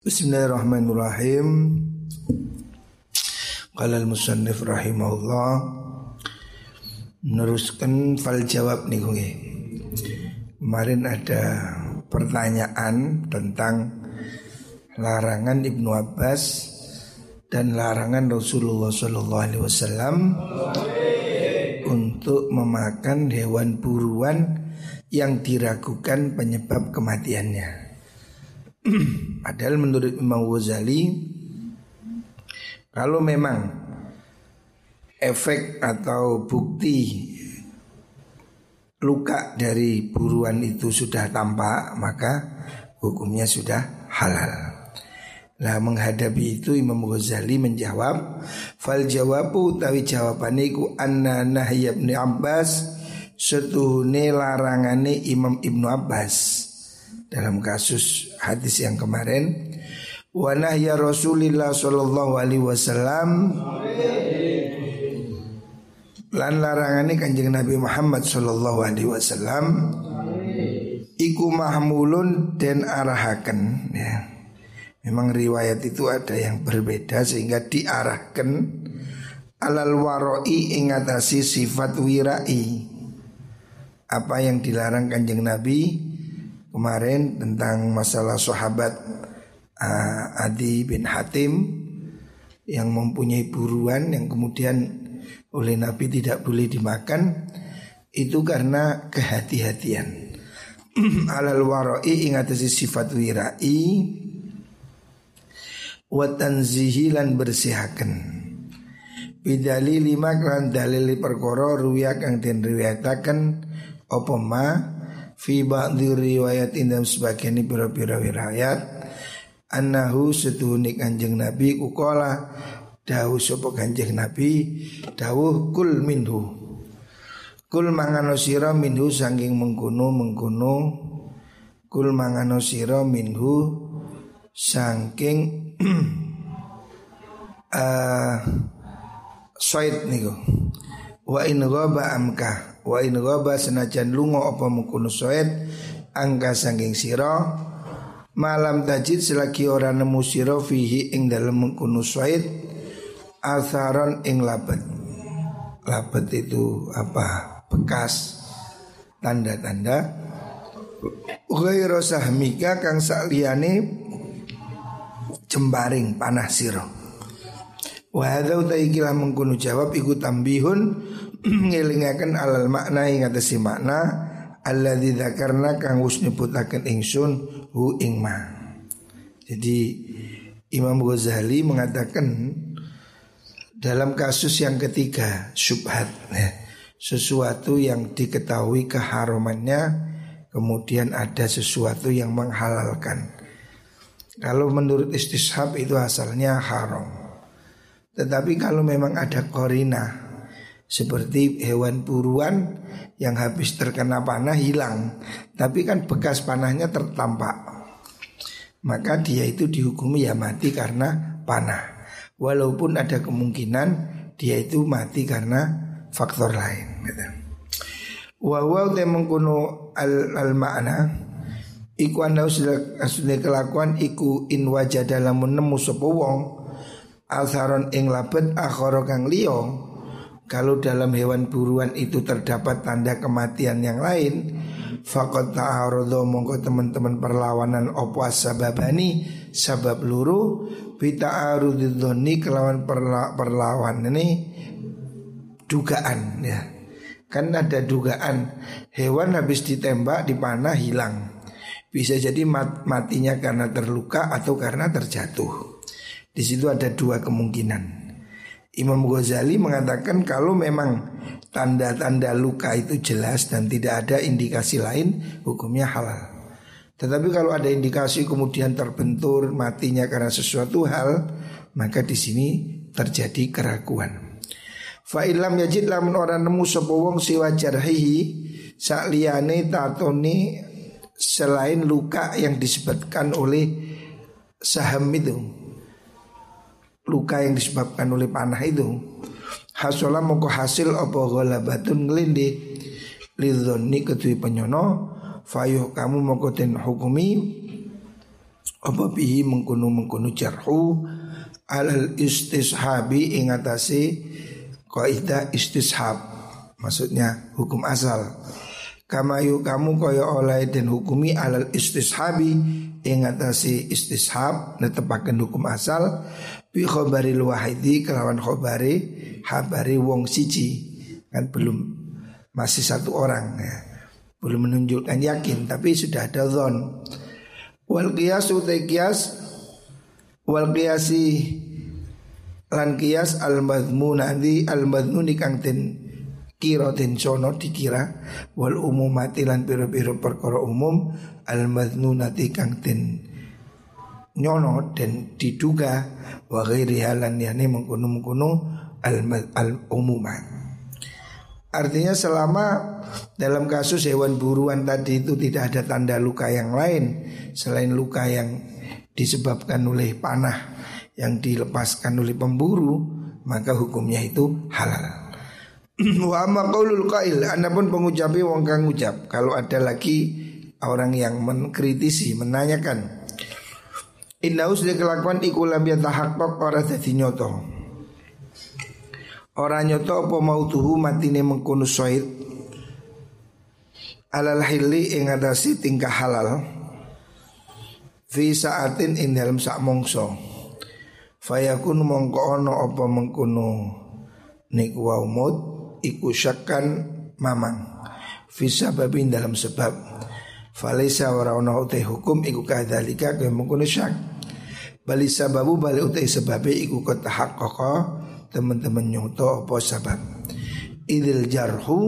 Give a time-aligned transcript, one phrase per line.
[0.00, 1.76] Bismillahirrahmanirrahim.
[3.76, 5.60] Qala al-musannif rahimahullah
[7.20, 9.28] meneruskan fal jawab nih gue.
[10.56, 11.44] Kemarin ada
[12.08, 14.00] pertanyaan tentang
[14.96, 16.42] larangan Ibnu Abbas
[17.52, 20.16] dan larangan Rasulullah Sallallahu Alaihi Wasallam
[21.84, 24.64] untuk memakan hewan buruan
[25.12, 27.89] yang diragukan penyebab kematiannya.
[29.44, 31.12] Padahal menurut Imam Ghazali
[32.88, 33.68] kalau memang
[35.20, 37.28] efek atau bukti
[39.04, 42.32] luka dari buruan itu sudah tampak maka
[43.04, 44.52] hukumnya sudah halal.
[45.60, 48.40] Nah menghadapi itu Imam Ghazali menjawab
[48.80, 52.96] Fal jawabu tawi jawabane iku anna nahya Abbas
[53.36, 56.64] setuhune larangane Imam Ibnu Abbas
[57.30, 59.70] dalam kasus hadis yang kemarin
[60.34, 63.54] wa nahya Rasulillah sallallahu alaihi wasallam
[66.30, 69.94] lan larangane Kanjeng Nabi Muhammad sallallahu alaihi wasallam
[71.20, 74.26] iku mahmulun dan arahaken ya.
[75.00, 78.68] Memang riwayat itu ada yang berbeda sehingga diarahkan
[79.56, 82.84] alal waroi ingatasi sifat wirai.
[84.10, 86.09] Apa yang dilarang kanjeng Nabi
[86.70, 88.94] kemarin tentang masalah sahabat
[89.76, 91.52] uh, Adi bin Hatim
[92.70, 94.76] yang mempunyai buruan yang kemudian
[95.50, 97.50] oleh Nabi tidak boleh dimakan
[98.14, 100.38] itu karena kehati-hatian.
[101.36, 103.78] Alal warai ingatasi sifat wirai
[106.10, 108.12] wa tanzihi lan bersihaken.
[109.40, 113.38] Bidali lima kelan dalil perkara ruyak yang den riwayataken
[115.40, 119.08] fi ba'dhi riwayat dalam sebagian pira-pira riwayat.
[119.72, 122.52] Annahu setuhuni kanjeng Nabi kukola.
[123.00, 124.84] Dawuh sapa kanjeng Nabi
[125.16, 126.60] dawuh kul minhu.
[127.70, 130.74] Kul mangano sira minhu saking mengkono mengkono
[131.86, 133.54] kul mangano sira minhu
[134.50, 135.38] saking
[137.80, 138.36] uh,
[139.60, 140.34] Soid niku.
[141.30, 145.48] Wa in ghaba amka Wa in ghaba senajan lunga apa mengkono soed
[146.16, 147.60] angka sangking sira
[148.34, 152.40] malam tajid selagi ora nemu sira fihi ing dalem mengkono soed
[153.44, 154.80] asaron ing labet.
[155.84, 157.60] Labet itu apa?
[157.68, 158.40] Bekas
[159.20, 160.28] tanda-tanda.
[161.50, 163.72] Ghairu sahmika kang sakliyane
[165.48, 166.84] jembaring panah sira.
[168.10, 170.98] Wa hadza utai kila mengkono jawab iku tambihun
[171.70, 174.28] ngelingaken alal makna ing atase makna
[174.60, 177.32] alladzi dzakarna kang wis nyebutaken ingsun
[177.72, 178.36] hu ing ma.
[179.48, 179.78] Jadi
[180.70, 182.54] Imam Ghazali mengatakan
[183.74, 186.48] dalam kasus yang ketiga syubhat ya,
[187.00, 190.12] sesuatu yang diketahui keharumannya
[190.52, 193.32] kemudian ada sesuatu yang menghalalkan.
[194.38, 197.08] Kalau menurut istishab itu asalnya haram.
[198.14, 200.29] Tetapi kalau memang ada korina
[200.90, 202.82] seperti hewan buruan
[203.22, 205.22] yang habis terkena panah hilang,
[205.54, 207.54] tapi kan bekas panahnya tertampak,
[208.82, 212.02] maka dia itu dihukumi ya mati karena panah.
[212.40, 213.88] Walaupun ada kemungkinan
[214.34, 215.70] dia itu mati karena
[216.10, 217.06] faktor lain.
[217.06, 217.26] Gitu.
[218.40, 221.28] Wawaw te mengkuno al, al makna
[222.00, 226.40] Iku anda sudah kelakuan iku in wajah dalam nemu sapa wong
[227.28, 229.28] Alsaron ing labet akhara kang
[230.50, 234.58] kalau dalam hewan buruan itu terdapat tanda kematian yang lain
[235.00, 239.24] Fakot ta'arodo mongko teman-teman perlawanan opo sababani
[239.54, 240.68] Sabab luru
[241.00, 244.26] Bita arudidoni kelawan perla perlawan ini
[245.70, 246.60] Dugaan ya.
[247.30, 248.58] Kan ada dugaan
[248.90, 251.40] Hewan habis ditembak dipanah hilang.
[251.94, 255.80] Bisa jadi mat matinya karena terluka atau karena terjatuh.
[256.30, 257.99] Di situ ada dua kemungkinan.
[258.80, 261.20] Imam Ghazali mengatakan kalau memang
[261.52, 266.40] tanda-tanda luka itu jelas dan tidak ada indikasi lain, hukumnya halal.
[266.96, 271.28] Tetapi kalau ada indikasi kemudian terbentur matinya karena sesuatu hal,
[271.76, 272.48] maka di sini
[272.92, 274.40] terjadi keraguan.
[275.04, 278.16] Fa'ilam yajid lamun orang nemu sapa wong siwa jarhihi
[278.78, 280.60] sakliyane tatoni
[281.18, 283.68] selain luka yang disebutkan oleh
[284.56, 285.59] saham itu
[287.10, 288.86] luka yang disebabkan oleh panah itu.
[289.74, 291.18] Hasolah moko hasil apa
[291.58, 292.78] batun ngelindi
[293.40, 295.10] lidhoni ketui penyono
[295.48, 297.58] fayuh kamu moko ten hukumi
[298.84, 301.08] apa bihi mengkunu mengkunu jarhu
[301.64, 304.20] alal istishabi ingatasi
[304.86, 306.16] kaidah istishab
[306.76, 308.40] maksudnya hukum asal.
[309.10, 312.54] Kamayu kamu kaya oleh dan hukumi alal istishabi
[313.02, 316.22] ingatasi istishab netepaken hukum asal
[316.70, 318.94] bi khobaril wahidi kelawan khobari
[319.46, 320.90] habari wong siji.
[321.30, 321.78] Kan belum
[322.54, 323.76] masih satu orang ya.
[324.40, 327.04] belum menunjukkan yakin tapi sudah ada zon.
[327.84, 329.36] Wal qiyas utai qiyas
[330.48, 331.26] wal qiyasi
[332.72, 335.78] lan qiyas al madmun adi al madmun kang ten
[336.56, 338.02] kira den sono dikira.
[338.56, 341.12] Wal umumati lan piro-piro perkara umum
[341.44, 343.29] al madnunati kang ten
[344.40, 346.04] nyono dan diduga
[346.48, 348.50] wa ghairi halan yani mengkono-mengkono
[349.04, 349.16] al,
[349.54, 350.60] al umumat
[351.70, 352.98] Artinya selama
[353.38, 358.58] dalam kasus hewan buruan tadi itu tidak ada tanda luka yang lain selain luka yang
[359.14, 360.74] disebabkan oleh panah
[361.14, 365.30] yang dilepaskan oleh pemburu maka hukumnya itu halal.
[366.30, 370.50] Wa amma qaulul qail anapun pengucapi wong kang ngucap kalau ada lagi
[370.82, 373.19] orang yang mengkritisi menanyakan
[374.40, 377.60] Inna usli kelakuan iku lam yatahaqqaq ora dadi nyoto.
[379.60, 382.24] Ora nyoto apa mau tuhu matine mengkono soid
[384.30, 386.64] Alal hili ing adasi tingkah halal.
[388.30, 390.32] Fi saatin ing sak mongso
[391.42, 393.68] Fayakun mongko ono apa mengkono.
[394.70, 395.54] Nik waumut
[396.00, 397.10] iku syakkan
[397.42, 397.90] mamang
[398.46, 398.70] Fi
[399.28, 399.92] dalam sebab
[400.70, 404.12] Falisa ora ono utai hukum iku kadhalika kaya mengkono syak.
[405.00, 407.92] Bali sababu bali utai sebabnya iku kota haqqaqa
[408.54, 410.20] teman-teman nyoto apa sabab.
[411.10, 412.00] Idil jarhu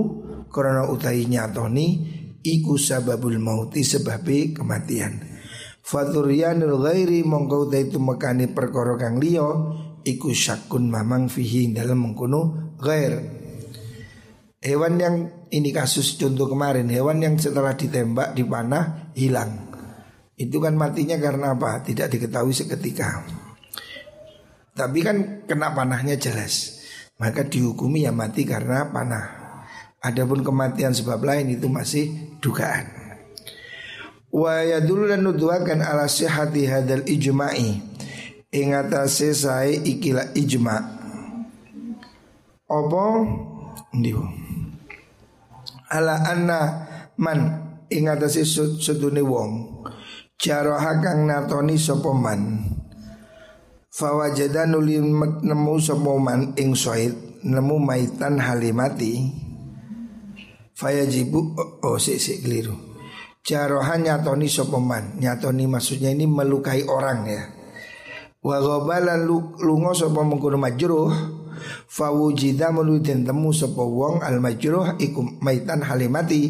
[0.53, 1.87] karena utai nyatoni
[2.45, 5.19] iku sababul mauti sebabi kematian.
[5.83, 9.51] Faturianul ghairi mongko utai itu mekani perkara kang liya
[10.07, 13.19] iku syakun mamang fihi dalam mengkuno ghair.
[14.63, 19.69] Hewan yang ini kasus contoh kemarin Hewan yang setelah ditembak dipanah hilang.
[20.33, 21.85] Itu kan matinya karena apa?
[21.85, 23.21] Tidak diketahui seketika.
[24.73, 26.81] Tapi kan kena panahnya jelas.
[27.21, 29.61] Maka dihukumi ya mati karena panah.
[30.01, 32.89] Adapun kematian sebab lain itu masih dugaan.
[34.33, 37.93] Wa yadulu dan nuduakan ala sihati hadal ijma'i.
[38.49, 40.81] Ingatase saya ikilah ijma'
[42.73, 43.05] Apa?
[43.93, 44.25] Ndihu
[45.93, 46.59] Ala anna
[47.21, 47.41] man
[47.93, 49.85] ingatase sudune wong.
[50.41, 52.65] Jaroha kang natoni sopoman
[53.93, 54.97] Fawajada nuli
[55.45, 59.29] nemu sepoman ing soid nemu maitan halimati.
[60.73, 62.73] Fayajibu oh, oh si si keliru.
[63.45, 67.43] Jarohan nyatoni sopoman Nyatoni maksudnya ini melukai orang ya.
[68.41, 68.59] Wa
[69.61, 71.42] lungo sopo mengkuno majruh
[71.93, 76.49] Fawujida menudin temu sopo wong al majruh ikum maitan halimati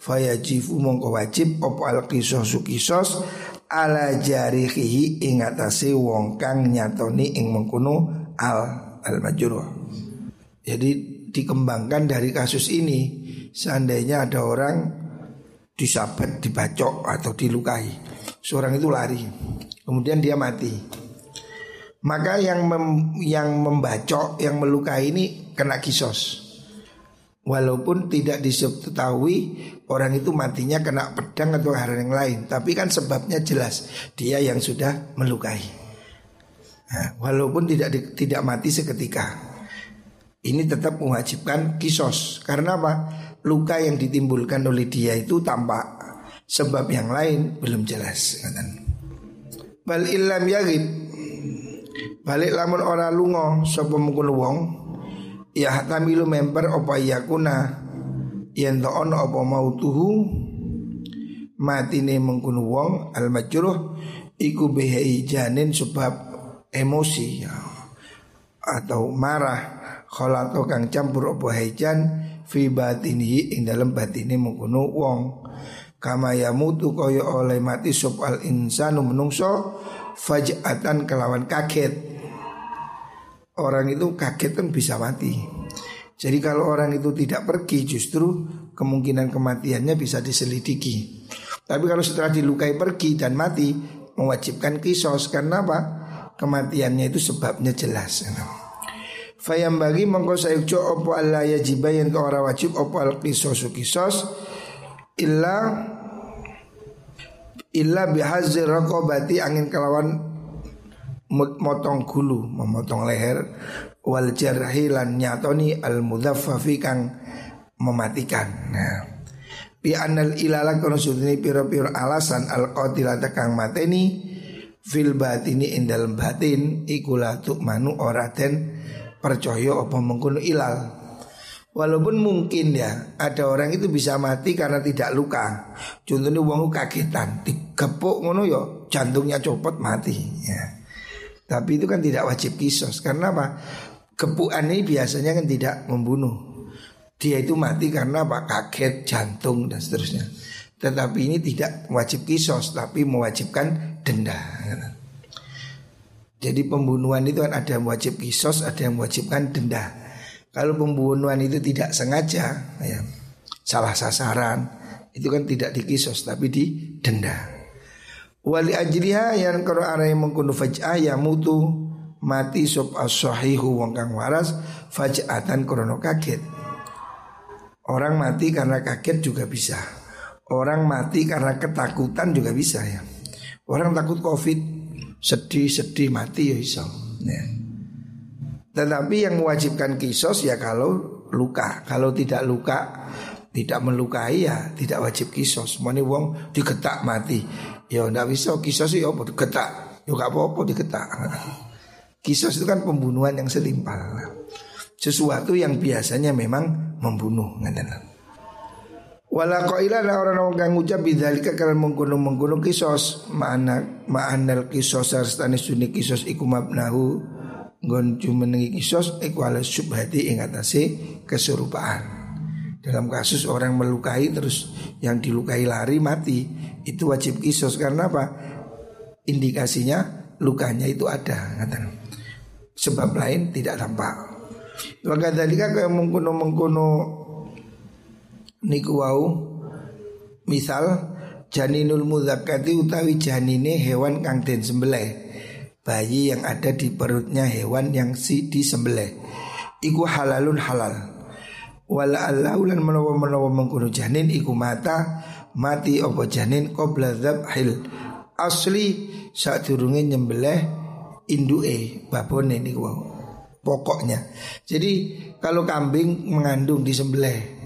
[0.00, 3.20] Fayajifu mongko wajib opo al kisos sukisos
[3.68, 8.08] ala jarihi ingatasi wong kang nyatoni ing mengkuno
[8.40, 8.60] al
[9.04, 9.68] al majruh.
[10.64, 10.90] Jadi
[11.36, 13.00] dikembangkan dari kasus ini
[13.52, 14.76] seandainya ada orang
[15.76, 17.86] disabat, dibacok atau dilukai,
[18.40, 19.22] seorang itu lari,
[19.84, 20.97] kemudian dia mati.
[21.98, 26.46] Maka yang mem, yang membacok, yang melukai ini kena kisos.
[27.48, 29.36] Walaupun tidak diketahui
[29.88, 32.38] orang itu matinya kena pedang atau hal yang lain.
[32.44, 35.64] Tapi kan sebabnya jelas Dia yang sudah melukai.
[36.92, 39.26] Nah, Walaupun tidak di, tidak mati seketika
[40.44, 42.44] Ini tetap mewajibkan kisos.
[42.44, 42.92] Karena apa?
[43.48, 45.98] Luka yang ditimbulkan oleh dia itu tampak.
[46.44, 48.44] Sebab yang lain belum jelas.
[49.88, 50.84] Bal illam yagib
[52.24, 54.56] Balik lamun ora lungo Sopo mungkul wong
[55.54, 57.56] ya tamilu member apa yakuna
[58.54, 60.08] yen to ono apa mautuhu?
[61.58, 63.98] Matine mengkunu wong al majruh
[64.38, 66.14] iku bihai janin sebab
[66.70, 67.68] emosi ya.
[68.68, 69.80] atau marah
[70.12, 71.98] khalato kang campur apa haijan
[72.44, 75.20] fi batinihi ing dalam batine mengkunu wong
[75.98, 79.82] kama yamutu kaya oleh mati sop al insanu menungso
[80.14, 82.18] fajatan kelawan kaget
[83.58, 85.34] orang itu kaget kan bisa mati.
[86.18, 88.42] Jadi kalau orang itu tidak pergi justru
[88.74, 91.26] kemungkinan kematiannya bisa diselidiki.
[91.62, 93.70] Tapi kalau setelah dilukai pergi dan mati
[94.18, 95.78] mewajibkan kisos karena apa?
[96.38, 98.26] Kematiannya itu sebabnya jelas.
[99.38, 104.26] Fayam bagi sayukjo opo Allah ya jibayan ke orang wajib opo al kisos kisos
[105.18, 105.56] illa
[107.74, 110.18] illa bihazir raqabati angin kelawan
[111.60, 113.44] motong gulu memotong leher
[114.00, 117.12] wal jarhi nyatoni al mudhaffafi kang
[117.76, 118.48] mematikan.
[118.72, 119.18] Nah
[119.78, 124.26] bi anal ilala kono sudini piro-piro alasan al qatilata kang mateni
[124.82, 128.74] fil batini indal batin ikulah manu ora den
[129.22, 129.98] percaya apa
[130.42, 130.76] ilal
[131.78, 135.78] Walaupun mungkin ya ada orang itu bisa mati karena tidak luka.
[136.02, 138.60] Contohnya wong kagetan, digepuk ngono yo ya,
[138.98, 140.10] jantungnya copot mati
[140.42, 140.58] ya.
[141.46, 143.62] Tapi itu kan tidak wajib kisos karena apa?
[144.18, 146.66] Gepukan ini biasanya kan tidak membunuh.
[147.14, 148.42] Dia itu mati karena apa?
[148.42, 150.26] Kaget, jantung dan seterusnya.
[150.82, 154.34] Tetapi ini tidak wajib kisos tapi mewajibkan denda.
[156.42, 160.07] Jadi pembunuhan itu kan ada yang wajib kisos, ada yang mewajibkan denda.
[160.48, 162.98] Kalau pembunuhan itu tidak sengaja, ya,
[163.62, 164.64] salah sasaran,
[165.12, 167.36] itu kan tidak dikisos tapi didenda.
[168.48, 171.58] Wali ajliha yang kalau yang mengkuno faj'ah ya mutu
[172.24, 174.56] mati sop as-sahihu wong kang waras
[174.88, 176.40] faj'atan krono kaget.
[177.88, 179.76] Orang mati karena kaget juga bisa.
[180.48, 183.04] Orang mati karena ketakutan juga bisa ya.
[183.68, 184.56] Orang takut covid
[185.20, 186.84] sedih-sedih mati ya iso.
[187.20, 187.67] Ya.
[188.78, 191.82] Tetapi yang mewajibkan kisos ya kalau luka.
[191.82, 193.10] Kalau tidak luka
[193.50, 195.82] tidak melukai ya tidak wajib kisos.
[195.82, 197.42] Mani wong digetak mati.
[197.90, 199.26] Ya ndak bisa kisos ya apa?
[199.26, 199.70] Digetak.
[200.06, 201.08] Ya gak apa-apa digetak.
[202.24, 203.98] Kisos itu kan pembunuhan yang setimpal.
[204.98, 207.60] Sesuatu yang biasanya memang membunuh
[209.28, 213.28] Wala qailan orang orang kang ngucap bidzalika kalian menggunung menggunung kisos.
[213.30, 217.20] Ma'ana ma'anal kisos sarstani sunni kisos iku mabnahu
[217.78, 222.18] Gon jumenengi kisos ikwala subhati ing atase keserupaan.
[222.82, 226.46] Dalam kasus orang melukai terus yang dilukai lari mati
[226.82, 228.24] itu wajib kisos karena apa?
[229.28, 230.02] Indikasinya
[230.42, 232.02] lukanya itu ada ngatan.
[232.74, 234.14] Sebab lain tidak tampak.
[235.06, 236.88] Maka dalika kaya mengkono mengkono
[238.62, 239.26] niku wau
[240.46, 241.14] misal
[241.50, 245.27] janinul mudzakati utawi janine hewan kang den sembelih
[245.88, 249.16] bayi yang ada di perutnya hewan yang si disembelih.
[249.80, 251.16] Iku halalun halal.
[251.88, 255.24] Wala alaulan menawa menawa mengkuno janin iku mata
[255.56, 257.88] mati opo janin qabla dzabhil.
[258.36, 260.60] Asli saat turunnya nyembelih
[261.32, 262.84] indue babone niku
[263.64, 264.28] pokoknya.
[264.68, 267.56] Jadi kalau kambing mengandung disembelih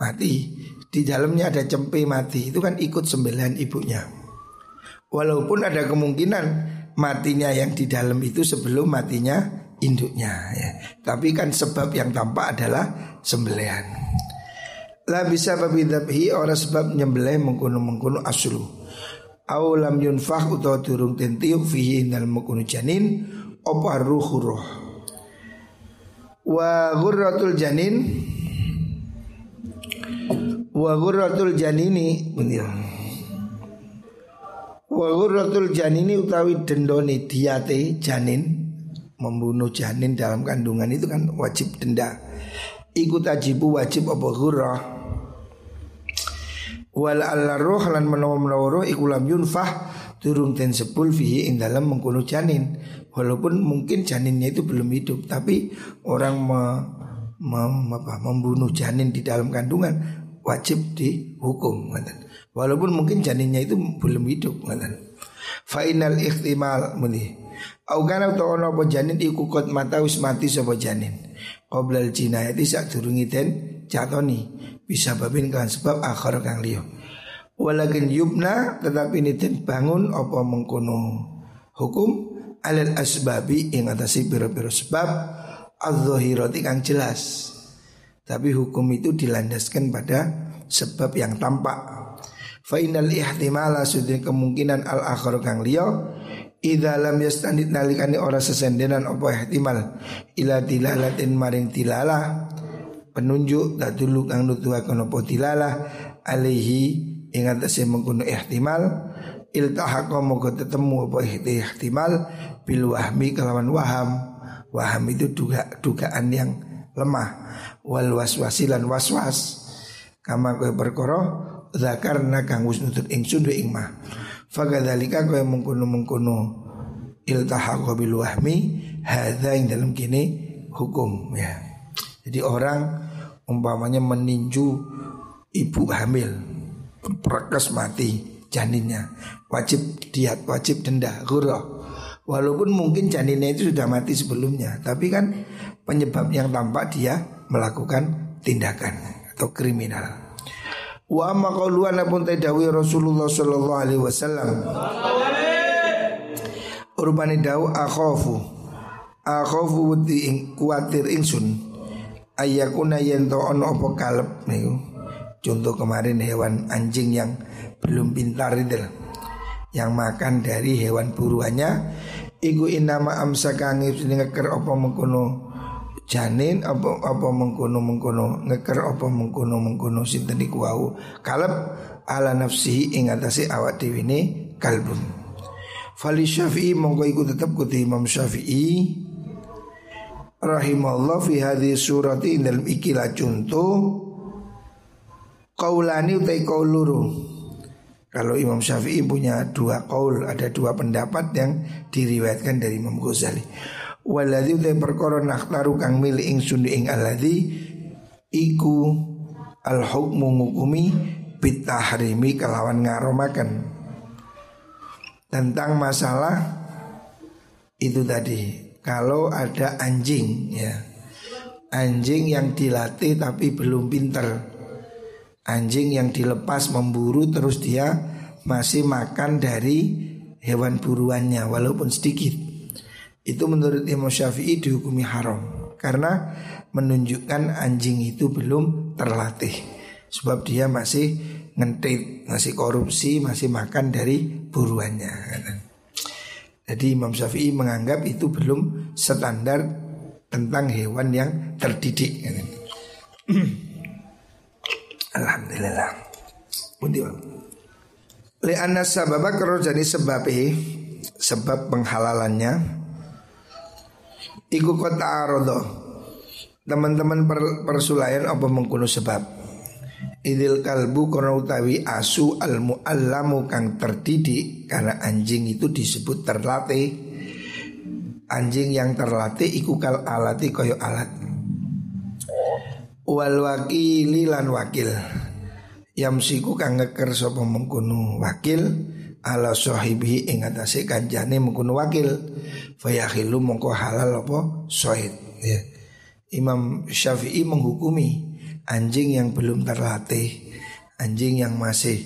[0.00, 0.56] mati.
[0.88, 4.08] Di dalamnya ada cempe mati itu kan ikut sembelihan ibunya.
[5.12, 6.44] Walaupun ada kemungkinan
[6.98, 9.38] matinya yang di dalam itu sebelum matinya
[9.78, 10.70] induknya ya.
[11.06, 13.86] Tapi kan sebab yang tampak adalah sembelihan.
[15.08, 18.60] La bisa babi dabhi orang sebab nyembelih mengkuno mengkuno aslu.
[19.48, 23.24] Au lam yunfah utawa turung tentiuk fihi dalam mengkuno janin
[23.64, 24.64] opa ruh roh.
[26.44, 27.94] Wa ghurratul janin
[30.76, 32.97] wa ghurratul janini benar.
[34.98, 38.66] Wa ghurratul janini utawi dendone diate janin
[39.22, 42.18] membunuh janin dalam kandungan itu kan wajib denda.
[42.98, 44.80] Ikut ajibu wajib apa ghurrah.
[46.98, 47.22] Wal
[47.62, 49.86] roh lan menawa-menawa roh iku lam yunfah
[50.18, 52.82] turun ten sepul fihi ing dalam mengkuno janin.
[53.14, 55.70] Walaupun mungkin janinnya itu belum hidup tapi
[56.10, 56.62] orang me,
[57.38, 59.94] me, apa, membunuh janin di dalam kandungan
[60.42, 61.94] wajib dihukum.
[62.58, 64.98] Walaupun mungkin janinnya itu belum hidup ngatan.
[65.62, 67.38] Final ikhtimal muni.
[67.86, 71.14] Au kana to ono apa janin iku kot mata wis mati sapa janin.
[71.70, 73.48] Qoblal jinayati sak durungi den
[73.86, 74.50] jatoni
[74.90, 76.82] bisa babin kan sebab akhir kang liya.
[77.54, 80.98] Walakin yubna tetapi ini den bangun apa mengkono
[81.78, 82.10] hukum
[82.66, 85.08] alal asbabi ing atasi biro-biro sebab
[85.78, 87.54] az-zahirati kang jelas.
[88.26, 91.97] Tapi hukum itu dilandaskan pada sebab yang tampak
[92.68, 95.88] Fa innal ihtimala sudin kemungkinan al akhir kang liya.
[96.60, 99.96] Idza lam yastanid nalikani ora sesendenan apa ihtimal.
[100.36, 102.52] Ila dilalatin maring tilalah.
[103.16, 105.72] Penunjuk tak dulu kang nutuaken apa tilalah.
[106.28, 106.82] Alaihi
[107.32, 109.16] ing atase mengkono ihtimal.
[109.48, 112.28] Iltahaqa moga tetemu apa ihtimal.
[112.68, 114.36] Bil wahmi kelawan waham.
[114.76, 116.60] Waham itu duga dugaan yang
[116.92, 117.48] lemah.
[117.80, 119.64] Wal waswasilan waswas.
[120.20, 123.88] Kama kowe perkara zakarna kang wis nutut ingsun wa ing mah.
[124.48, 126.36] Fakadzalika kaya mengkono-mengkono
[127.28, 128.54] iltahaqa bil wahmi
[129.04, 130.22] hadza ing dalam kini
[130.72, 131.52] hukum ya.
[132.24, 132.80] Jadi orang
[133.48, 134.66] umpamanya meninju
[135.52, 136.28] ibu hamil
[137.00, 139.12] perkes mati janinnya
[139.48, 141.64] Wajib diat, wajib denda, gurah
[142.28, 145.32] Walaupun mungkin janinnya itu sudah mati sebelumnya Tapi kan
[145.88, 147.16] penyebab yang tampak dia
[147.48, 148.92] melakukan tindakan
[149.32, 150.27] atau kriminal
[151.08, 154.60] Wa amma qauluan pun tadawi Rasulullah sallallahu alaihi wasallam.
[157.00, 158.36] Urbani dawu akhafu.
[159.24, 161.64] Akhafu wuti ing kuatir ingsun.
[162.36, 164.76] Ayakuna yento ono opo kalep niku?
[165.40, 167.40] Contoh kemarin hewan anjing yang
[167.78, 168.78] belum pintar itu
[169.70, 171.94] Yang makan dari hewan buruannya
[172.42, 175.47] Iku inama amsa kangip ngeker apa mengkono
[176.08, 180.96] janin apa apa mengkono mengkono ngeker apa mengkono mengkono sinten iku wau
[182.08, 184.18] ala nafsihi ing atase awak dhewe ne
[184.56, 184.96] kalbun.
[185.98, 188.96] Fali Syafi'i mongko iku tetep kuti Imam Syafi'i
[190.40, 193.70] rahimahullah fi hadhi surati dalam ikilah contoh
[195.58, 197.02] kaulani utai kauluru
[198.08, 201.60] kalau Imam Syafi'i punya dua kaul, ada dua pendapat yang
[201.92, 203.44] diriwayatkan dari Imam Ghazali.
[204.08, 207.44] Waladhi utai perkara nakhtaru kang mili ing sundi ing aladhi
[208.32, 208.96] iku
[209.60, 210.84] al hukmu ngukumi
[211.36, 213.68] bitahrimi kelawan ngaromakan
[215.28, 216.40] tentang masalah
[217.76, 220.72] itu tadi kalau ada anjing ya.
[221.68, 224.24] Anjing yang dilatih tapi belum pinter.
[225.44, 227.92] Anjing yang dilepas memburu terus dia
[228.48, 230.08] masih makan dari
[230.40, 232.47] hewan buruannya walaupun sedikit.
[233.28, 236.32] Itu menurut Imam Syafi'i dihukumi haram karena
[236.72, 239.52] menunjukkan anjing itu belum terlatih.
[240.08, 241.20] Sebab dia masih
[241.52, 245.12] ngentit, masih korupsi, masih makan dari buruannya.
[246.64, 249.60] Jadi Imam Syafi'i menganggap itu belum standar
[250.32, 252.24] tentang hewan yang terdidik.
[255.20, 255.90] Alhamdulillah.
[256.80, 257.04] Pundi
[258.38, 260.30] Li anna sababa karo jadi sebab
[261.18, 262.77] sebab penghalalannya
[264.48, 265.58] iku kota arodo.
[266.68, 269.20] Teman-teman per, persulayan apa mengkuno sebab?
[270.20, 277.08] Idil kalbu kono utawi asu al muallamu kang terdidik karena anjing itu disebut terlatih.
[278.28, 281.08] Anjing yang terlatih iku kal alati koyo alat.
[283.08, 284.92] Wal wakili lan wakil.
[285.96, 288.68] Yamsiku kang ngeker sapa mengkono wakil
[289.28, 292.08] ala sahibi ing atase kanjane mengkono wakil.
[292.80, 294.68] Fayahilu mongko halal apa?
[294.72, 295.12] Sohid
[295.44, 295.60] ya.
[296.32, 298.36] Imam Syafi'i menghukumi
[298.68, 300.52] anjing yang belum terlatih
[301.00, 302.04] anjing yang masih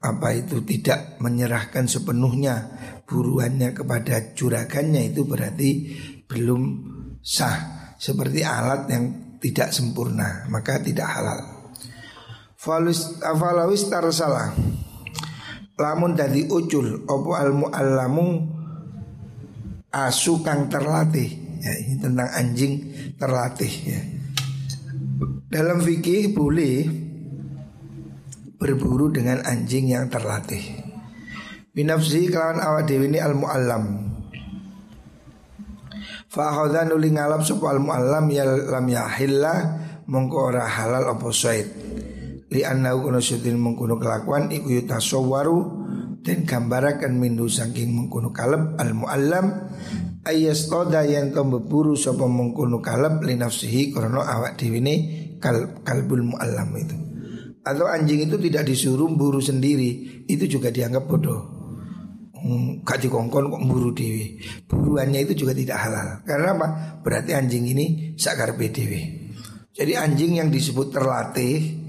[0.00, 2.72] apa itu tidak menyerahkan sepenuhnya
[3.04, 5.70] buruannya kepada juragannya itu berarti
[6.26, 6.62] belum
[7.20, 7.78] sah.
[8.00, 9.04] Seperti alat yang
[9.36, 11.40] tidak sempurna maka tidak halal.
[12.56, 14.56] Falus afalawis tarsalah
[15.80, 18.44] lamun dadi ucul opo al muallamu
[19.88, 22.72] asu kang terlatih ya ini tentang anjing
[23.16, 24.00] terlatih ya.
[25.50, 26.86] Dalam fikih boleh
[28.60, 30.62] berburu dengan anjing yang terlatih.
[31.72, 34.10] Binafsi kawan awak dewi ini al muallam
[36.30, 39.54] Fa akhadha nuli ngalap sapa al muallam ya lam yahilla
[40.06, 41.66] mongko ora halal apa said.
[42.50, 45.58] Li annahu kuna syutin mengkono kelakuan iku yutasawwaru
[46.26, 49.70] dan gambarakan mindu saking mengkono kalab al muallam
[50.26, 54.94] ayas toda yang to berburu sapa mengkono kalab li nafsihi karena awak ne
[55.38, 56.96] kal, kalbul muallam itu.
[57.60, 61.60] Atau anjing itu tidak disuruh buru sendiri, itu juga dianggap bodoh.
[62.40, 66.68] Hmm, gak dikongkon kok buru dewi Buruannya itu juga tidak halal Karena apa?
[67.04, 69.28] Berarti anjing ini sakar dewi
[69.76, 71.79] Jadi anjing yang disebut terlatih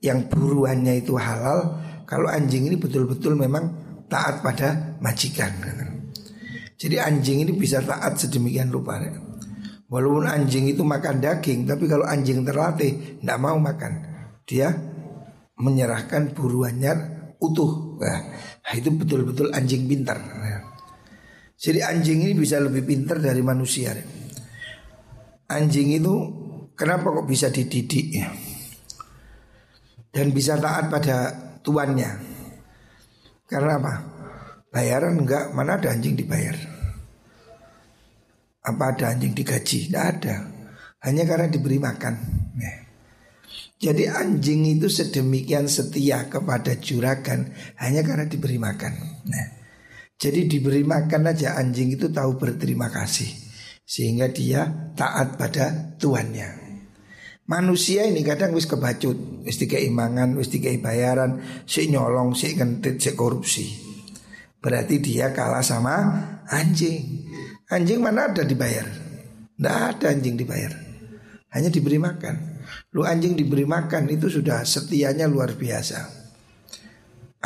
[0.00, 3.64] Yang buruannya itu halal Kalau anjing ini betul-betul memang
[4.06, 5.52] taat pada majikan
[6.76, 9.00] Jadi anjing ini bisa taat sedemikian rupa
[9.86, 13.92] Walaupun anjing itu makan daging Tapi kalau anjing terlatih Tidak mau makan
[14.46, 14.70] Dia
[15.56, 18.20] menyerahkan buruannya utuh nah,
[18.76, 20.20] itu betul-betul anjing pintar.
[21.56, 23.96] Jadi anjing ini bisa lebih pintar dari manusia.
[25.48, 26.14] Anjing itu
[26.76, 28.28] kenapa kok bisa dididik ya?
[30.16, 31.28] Dan bisa taat pada
[31.60, 32.08] tuannya.
[33.44, 33.94] Karena apa?
[34.72, 36.56] Bayaran enggak, mana ada anjing dibayar.
[38.64, 39.92] Apa ada anjing digaji?
[39.92, 40.36] Tidak ada.
[41.04, 42.14] Hanya karena diberi makan.
[42.56, 42.86] Nah.
[43.76, 48.92] Jadi anjing itu sedemikian setia kepada juragan hanya karena diberi makan.
[49.28, 49.46] Nah,
[50.16, 53.28] jadi diberi makan aja anjing itu tahu berterima kasih
[53.84, 56.65] sehingga dia taat pada tuannya.
[57.46, 63.14] Manusia ini kadang wis kebacut, wis dikeimangan, wis dikei bayaran, si nyolong, si kentit, si
[63.14, 63.66] korupsi.
[64.58, 65.94] Berarti dia kalah sama
[66.50, 67.30] anjing.
[67.70, 68.82] Anjing mana ada dibayar?
[69.54, 70.74] Tidak ada anjing dibayar.
[71.54, 72.58] Hanya diberi makan.
[72.90, 76.02] Lu anjing diberi makan itu sudah setianya luar biasa.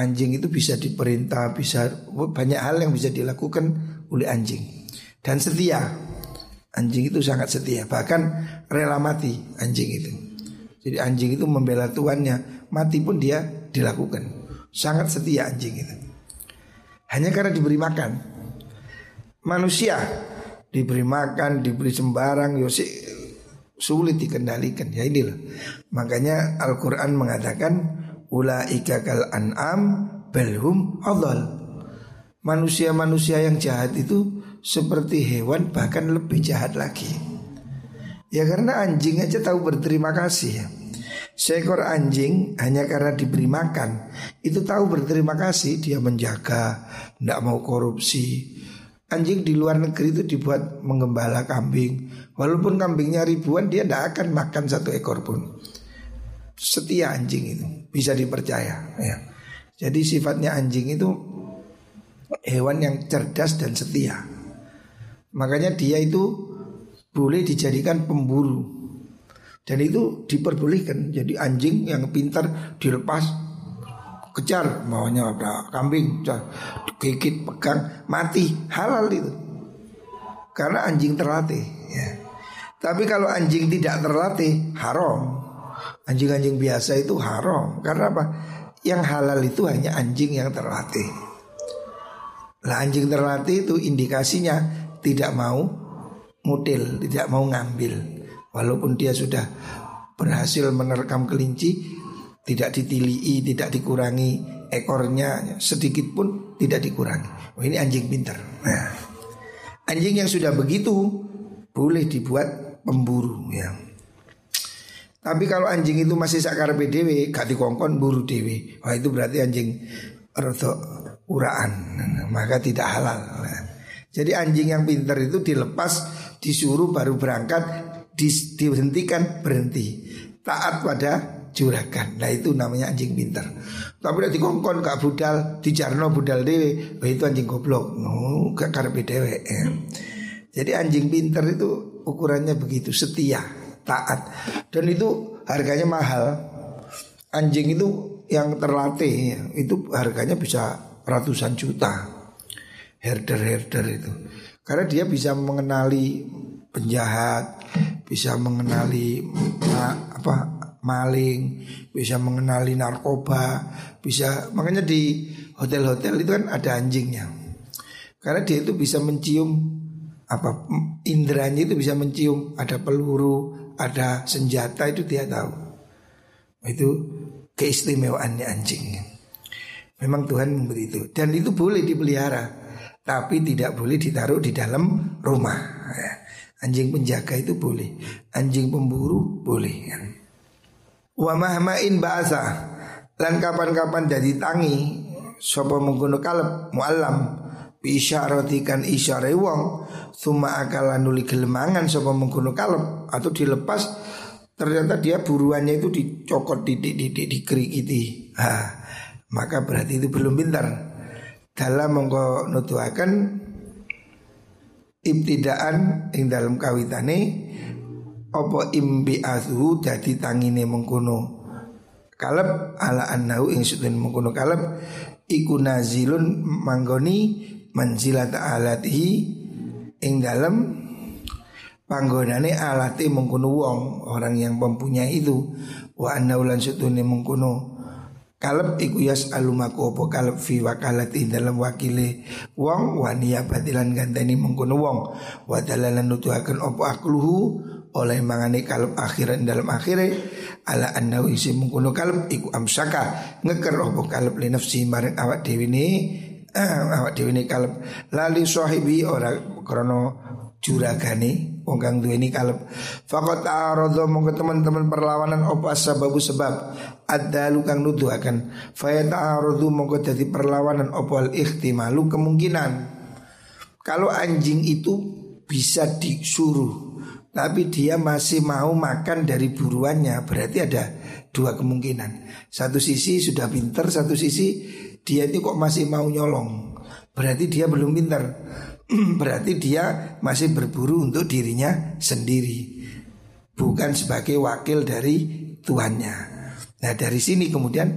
[0.01, 3.69] Anjing itu bisa diperintah, bisa banyak hal yang bisa dilakukan
[4.09, 4.89] oleh anjing.
[5.21, 6.10] Dan setia.
[6.71, 10.11] Anjing itu sangat setia, bahkan rela mati anjing itu.
[10.87, 13.43] Jadi anjing itu membela tuannya, mati pun dia
[13.75, 14.23] dilakukan.
[14.71, 15.95] Sangat setia anjing itu.
[17.11, 18.11] Hanya karena diberi makan.
[19.43, 19.99] Manusia
[20.71, 23.11] diberi makan, diberi sembarang, yosi ya
[23.81, 24.93] sulit dikendalikan.
[24.93, 25.35] Ya inilah.
[25.91, 27.73] Makanya Al-Qur'an mengatakan
[28.29, 31.59] ulaika kal an'am belhum adal.
[32.45, 37.09] Manusia-manusia yang jahat itu seperti hewan bahkan lebih jahat lagi.
[38.31, 40.67] Ya karena anjing aja tahu berterima kasih ya.
[41.41, 44.13] Seekor anjing hanya karena diberi makan
[44.45, 46.85] Itu tahu berterima kasih Dia menjaga
[47.17, 48.61] Tidak mau korupsi
[49.09, 54.65] Anjing di luar negeri itu dibuat mengembala kambing Walaupun kambingnya ribuan Dia tidak akan makan
[54.69, 55.57] satu ekor pun
[56.61, 59.17] Setia anjing itu Bisa dipercaya ya.
[59.81, 61.09] Jadi sifatnya anjing itu
[62.45, 64.40] Hewan yang cerdas dan setia
[65.37, 66.51] Makanya dia itu
[67.11, 68.79] boleh dijadikan pemburu.
[69.63, 71.15] Dan itu diperbolehkan.
[71.15, 73.51] Jadi anjing yang pintar dilepas
[74.31, 76.23] Kejar maunya ada kambing
[77.03, 78.47] Gigit, pegang, mati.
[78.71, 79.33] Halal itu.
[80.55, 82.09] Karena anjing terlatih ya.
[82.81, 85.41] Tapi kalau anjing tidak terlatih Haram.
[86.05, 87.81] Anjing-anjing biasa itu haram.
[87.81, 88.25] Karena apa?
[88.85, 91.09] Yang halal itu hanya anjing yang terlatih.
[92.69, 94.61] Lah anjing terlatih itu indikasinya
[95.01, 95.65] tidak mau
[96.45, 98.21] mutil, tidak mau ngambil.
[98.51, 99.45] Walaupun dia sudah
[100.17, 101.81] berhasil menerkam kelinci,
[102.45, 107.57] tidak ditilii, tidak dikurangi ekornya sedikit pun tidak dikurangi.
[107.59, 108.39] Oh, ini anjing pintar.
[108.65, 108.91] Nah,
[109.87, 110.93] anjing yang sudah begitu
[111.71, 113.71] boleh dibuat pemburu ya.
[115.21, 118.81] Tapi kalau anjing itu masih sakar PDW, gak dikongkon buru dewi.
[118.81, 119.69] Wah itu berarti anjing
[120.33, 120.81] rotok
[121.29, 122.01] uraan,
[122.33, 123.21] maka tidak halal.
[123.21, 123.61] Nah,
[124.11, 125.93] jadi anjing yang pintar itu dilepas,
[126.43, 127.63] disuruh baru berangkat,
[128.11, 128.27] di,
[128.59, 130.03] dihentikan berhenti.
[130.43, 131.13] Taat pada
[131.55, 132.19] juragan.
[132.19, 133.47] Nah itu namanya anjing pintar.
[134.03, 137.95] Tapi udah dikongkon kak budal, dijarno budal dewe, oh, itu anjing goblok.
[137.95, 139.47] No, gak karpe dewe.
[140.51, 143.39] Jadi anjing pintar itu ukurannya begitu, setia,
[143.87, 144.27] taat.
[144.75, 146.25] Dan itu harganya mahal.
[147.31, 152.20] Anjing itu yang terlatih itu harganya bisa ratusan juta
[153.01, 154.13] herder-herder itu.
[154.61, 156.23] Karena dia bisa mengenali
[156.71, 157.59] penjahat,
[158.07, 159.25] bisa mengenali
[159.67, 160.35] ma, apa
[160.81, 163.67] maling, bisa mengenali narkoba,
[164.01, 167.27] bisa makanya di hotel-hotel itu kan ada anjingnya.
[168.21, 169.81] Karena dia itu bisa mencium
[170.31, 170.69] apa
[171.09, 175.51] indranya itu bisa mencium ada peluru, ada senjata itu dia tahu.
[176.63, 176.89] Itu
[177.57, 178.85] keistimewaannya anjing.
[180.01, 182.60] Memang Tuhan memberi itu dan itu boleh dipelihara.
[183.01, 185.59] Tapi tidak boleh ditaruh di dalam rumah
[185.89, 186.13] ya.
[186.61, 187.97] Anjing penjaga itu boleh
[188.37, 189.97] Anjing pemburu boleh ya.
[191.17, 192.69] Wa mahmain bahasa
[193.17, 194.77] Lan kapan-kapan dari tangi
[195.41, 197.41] Sopo mengguno kalep mu'allam
[197.81, 203.89] Biisyaratikan isyare wong Suma akala nuli gelemangan Sopo mengguno kalep Atau dilepas
[204.53, 208.53] Ternyata dia buruannya itu dicokot didik-didik dikerikiti ha,
[209.33, 210.90] Maka berarti itu belum pintar
[211.61, 213.37] dalam mongko nutuaken
[215.05, 217.19] ibtidaan ing dalam kawitane
[218.33, 221.45] apa imbi'athu dadi tangine mengkono
[222.17, 224.81] kaleb ala annahu ing sudun mengkono kaleb
[225.29, 227.45] iku nazilun manggoni
[227.77, 229.09] manzilat alatihi
[230.01, 230.81] ing dalam
[231.85, 235.53] panggonane alati mengkono wong orang yang mempunyai itu
[236.01, 237.80] wa annahu lan sudune mengkono
[238.41, 242.25] Kaleb iku yas alumaku opo kaleb fi wakalati dalam wakile
[242.57, 244.99] wong wania batilan ganteni mengkono wong.
[245.45, 247.37] Wadalalan nutuhaken opo akluhu?
[247.93, 250.09] Oleh mangane kaleb akhiran dalam akhire
[250.65, 253.37] ala annahu isi mengkono kaleb iku amsaka.
[253.45, 255.87] Ngeker opo kaleb li nafsi mareng awak dewi ni
[256.49, 257.77] eh, awak dewi ni kaleb
[258.09, 260.17] lali sahibi ora krono
[260.65, 262.67] juragane wong kang duweni kalep
[263.07, 266.75] faqat aradha mongko teman-teman perlawanan apa sababu sebab?
[267.07, 268.51] Adalu kang nuduhaken.
[268.75, 272.71] Fa ta'arudu mongko dadi perlawanan apa al ihtimalu kemungkinan.
[273.87, 274.95] Kalau anjing itu
[275.47, 276.91] bisa disuruh
[277.31, 280.85] tapi dia masih mau makan dari buruannya berarti ada
[281.31, 282.27] dua kemungkinan.
[282.51, 284.67] Satu sisi sudah pinter satu sisi
[285.07, 286.75] dia itu kok masih mau nyolong.
[287.11, 288.23] Berarti dia belum pinter
[289.21, 292.87] berarti dia masih berburu untuk dirinya sendiri
[293.55, 295.17] bukan sebagai wakil dari
[295.63, 296.17] tuannya
[296.81, 297.89] nah dari sini kemudian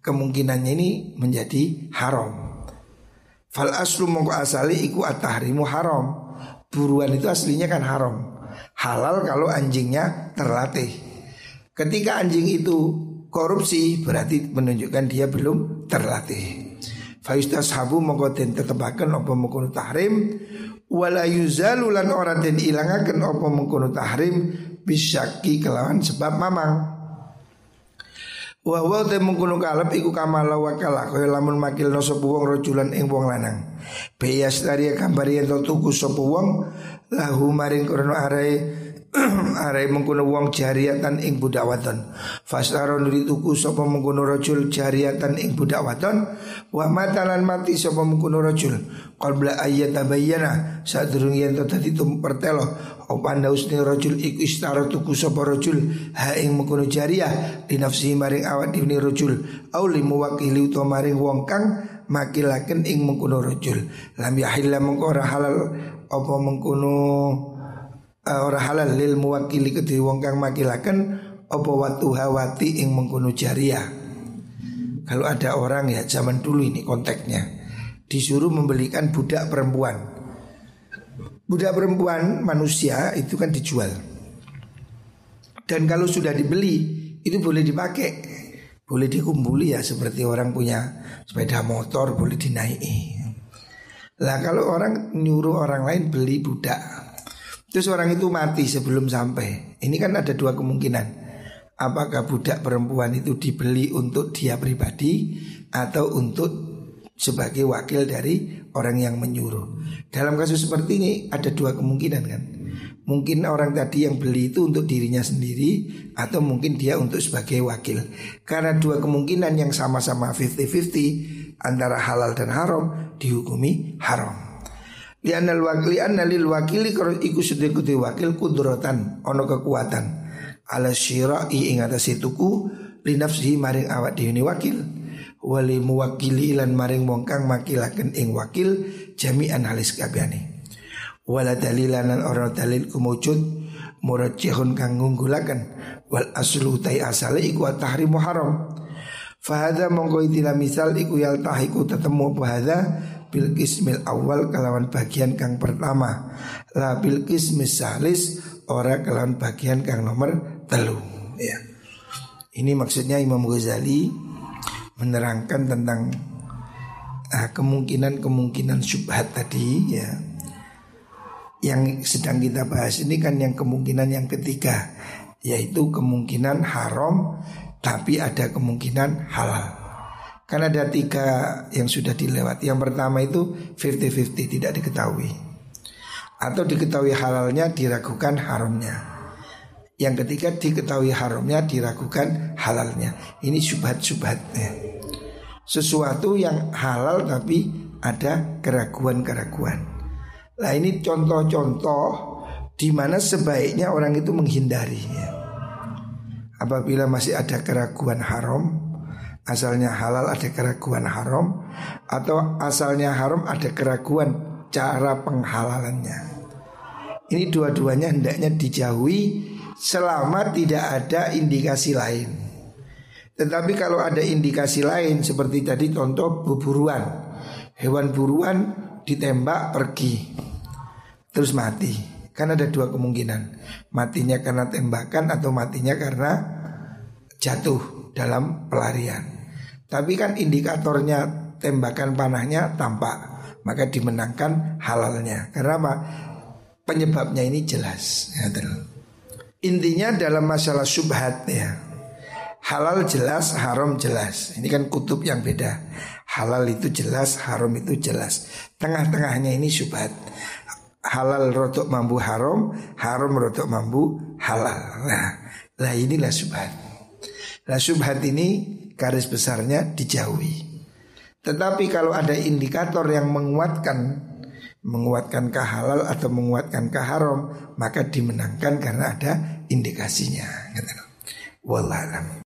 [0.00, 0.90] kemungkinannya ini
[1.20, 2.64] menjadi haram
[3.52, 6.34] fal aslu mongko asali iku at-tahrimu haram
[6.72, 8.32] buruan itu aslinya kan haram
[8.78, 10.90] halal kalau anjingnya terlatih.
[11.72, 12.78] Ketika anjing itu
[13.32, 16.61] korupsi berarti menunjukkan dia belum terlatih.
[17.22, 20.42] Faistas habu mongko den tetepaken apa mengkono tahrim
[20.90, 24.50] wala yuzalu lan ora den ilangaken apa mengkono tahrim
[24.82, 26.72] bisyaki kelawan sebab mamang.
[28.66, 32.58] Wa wa te mengkono kalep iku kamala wa kala kaya lamun makil no sapa wong
[32.58, 33.70] rajulan ing wong lanang.
[34.18, 36.46] Beyas dari kambari ento tuku sapa wong
[37.14, 38.81] lahu maring krono arai
[39.68, 42.00] arai mengkono wong jariatan ing budak wadon.
[42.48, 46.24] Fasaro nuri tuku sapa mengkono rajul jariatan ing budak wadon
[46.72, 48.72] wa matalan mati sapa mengkono rajul.
[49.20, 51.92] Qabla ayat tabayyana sadurung yen to dadi
[52.24, 52.64] pertelo.
[53.12, 58.48] Apa usni rajul iku istara tuku sapa rajul ha ing mengkono jariah di nafsi maring
[58.48, 59.32] awak dhewe rajul
[59.76, 65.56] au limu wakili utawa maring wong kang makilaken ing mengkono rajul lam yahilla mengko halal
[66.08, 67.51] apa mengkono uh,
[68.22, 70.98] ora halal lil muwakili kedhe wong kang makilaken
[71.50, 73.82] apa watu hawati ing mengkono jariah.
[75.02, 77.42] Kalau ada orang ya zaman dulu ini konteksnya
[78.06, 79.98] disuruh membelikan budak perempuan.
[81.42, 83.90] Budak perempuan manusia itu kan dijual.
[85.66, 86.74] Dan kalau sudah dibeli
[87.26, 88.30] itu boleh dipakai.
[88.86, 93.18] Boleh dikumpuli ya seperti orang punya sepeda motor boleh dinaiki.
[94.22, 97.11] Lah kalau orang nyuruh orang lain beli budak
[97.72, 99.80] Terus orang itu mati sebelum sampai.
[99.80, 101.24] Ini kan ada dua kemungkinan.
[101.80, 105.40] Apakah budak perempuan itu dibeli untuk dia pribadi
[105.72, 106.52] Atau untuk
[107.16, 109.80] sebagai wakil dari orang yang menyuruh?
[110.12, 112.42] Dalam kasus seperti ini ada dua kemungkinan kan?
[113.08, 118.04] Mungkin orang tadi yang beli itu untuk dirinya sendiri Atau mungkin dia untuk sebagai wakil.
[118.44, 124.51] Karena dua kemungkinan yang sama-sama 50-50 Antara halal dan haram Dihukumi haram
[125.22, 130.04] Lianna wakili anna lil wakili kalau iku sedekuti wakil kudrotan ono kekuatan.
[130.66, 132.66] Ala syira'i ing atase tuku
[133.06, 133.14] li
[133.54, 134.82] maring awak dhewe wakil.
[135.42, 138.82] Wali muwakili ilan maring wong kang makilaken ing wakil
[139.14, 140.66] jami'an halis kabehane.
[141.22, 143.38] Wala dalilanan ora dalil kumujud
[144.02, 145.60] murajjihun kang ngunggulaken.
[146.10, 148.74] Wal aslu tai asale iku tahrimu haram.
[149.42, 152.78] Fahada mongko itila misal iku yal tahiku tetemu apa hadha
[153.32, 156.36] bil kismil awal kelawan bagian kang pertama
[156.76, 161.00] la bil kismil salis ora kelawan bagian kang nomor telu
[161.40, 161.56] ya.
[162.52, 164.12] Ini maksudnya Imam Ghazali
[165.00, 166.12] menerangkan tentang
[167.32, 170.08] ah, kemungkinan-kemungkinan uh, syubhat tadi ya
[171.62, 174.92] yang sedang kita bahas ini kan yang kemungkinan yang ketiga
[175.40, 177.40] yaitu kemungkinan haram
[177.82, 179.81] tapi ada kemungkinan halal.
[180.44, 181.26] Karena ada tiga
[181.72, 182.68] yang sudah dilewati.
[182.68, 185.30] Yang pertama itu 50-50 tidak diketahui.
[186.42, 188.96] Atau diketahui halalnya diragukan haramnya.
[189.96, 193.14] Yang ketiga diketahui haramnya diragukan halalnya.
[193.40, 194.70] Ini subhat-subhatnya.
[195.62, 197.70] Sesuatu yang halal tapi
[198.02, 199.78] ada keraguan-keraguan.
[200.58, 202.06] Nah ini contoh-contoh
[202.74, 205.28] di mana sebaiknya orang itu menghindari ya.
[206.58, 208.81] Apabila masih ada keraguan haram
[209.42, 211.66] Asalnya halal ada keraguan haram
[212.06, 214.38] Atau asalnya haram ada keraguan
[214.70, 216.18] cara penghalalannya.
[217.26, 222.30] Ini dua-duanya hendaknya dijauhi Selama tidak ada indikasi lain.
[223.34, 227.02] Tetapi kalau ada indikasi lain Seperti tadi contoh buruan
[227.82, 228.56] Hewan buruan
[229.02, 230.38] ditembak pergi.
[231.34, 231.92] Terus mati.
[232.32, 233.40] Kan ada dua kemungkinan.
[233.92, 236.32] Matinya karena tembakan atau matinya karena
[237.42, 239.24] jatuh dalam pelarian.
[239.88, 243.32] Tapi kan indikatornya tembakan panahnya tampak.
[243.62, 245.52] Maka dimenangkan halalnya.
[245.54, 245.94] Karena apa?
[246.82, 248.34] Penyebabnya ini jelas.
[248.34, 248.50] Ya,
[249.62, 251.78] Intinya dalam masalah subhat ya.
[252.62, 254.58] Halal jelas, haram jelas.
[254.58, 255.78] Ini kan kutub yang beda.
[256.26, 258.50] Halal itu jelas, haram itu jelas.
[258.82, 260.10] Tengah-tengahnya ini subhat
[261.02, 265.02] halal rotok mambu haram, haram rotok mambu halal.
[265.02, 265.28] Nah,
[265.78, 266.70] lah inilah subhat.
[267.62, 268.48] Nah subhat ini
[268.98, 270.72] garis besarnya dijauhi.
[271.42, 274.30] Tetapi kalau ada indikator yang menguatkan
[274.82, 279.32] menguatkan kehalal atau menguatkan keharam maka dimenangkan karena ada
[279.70, 280.74] indikasinya.
[281.62, 282.40] Wallah.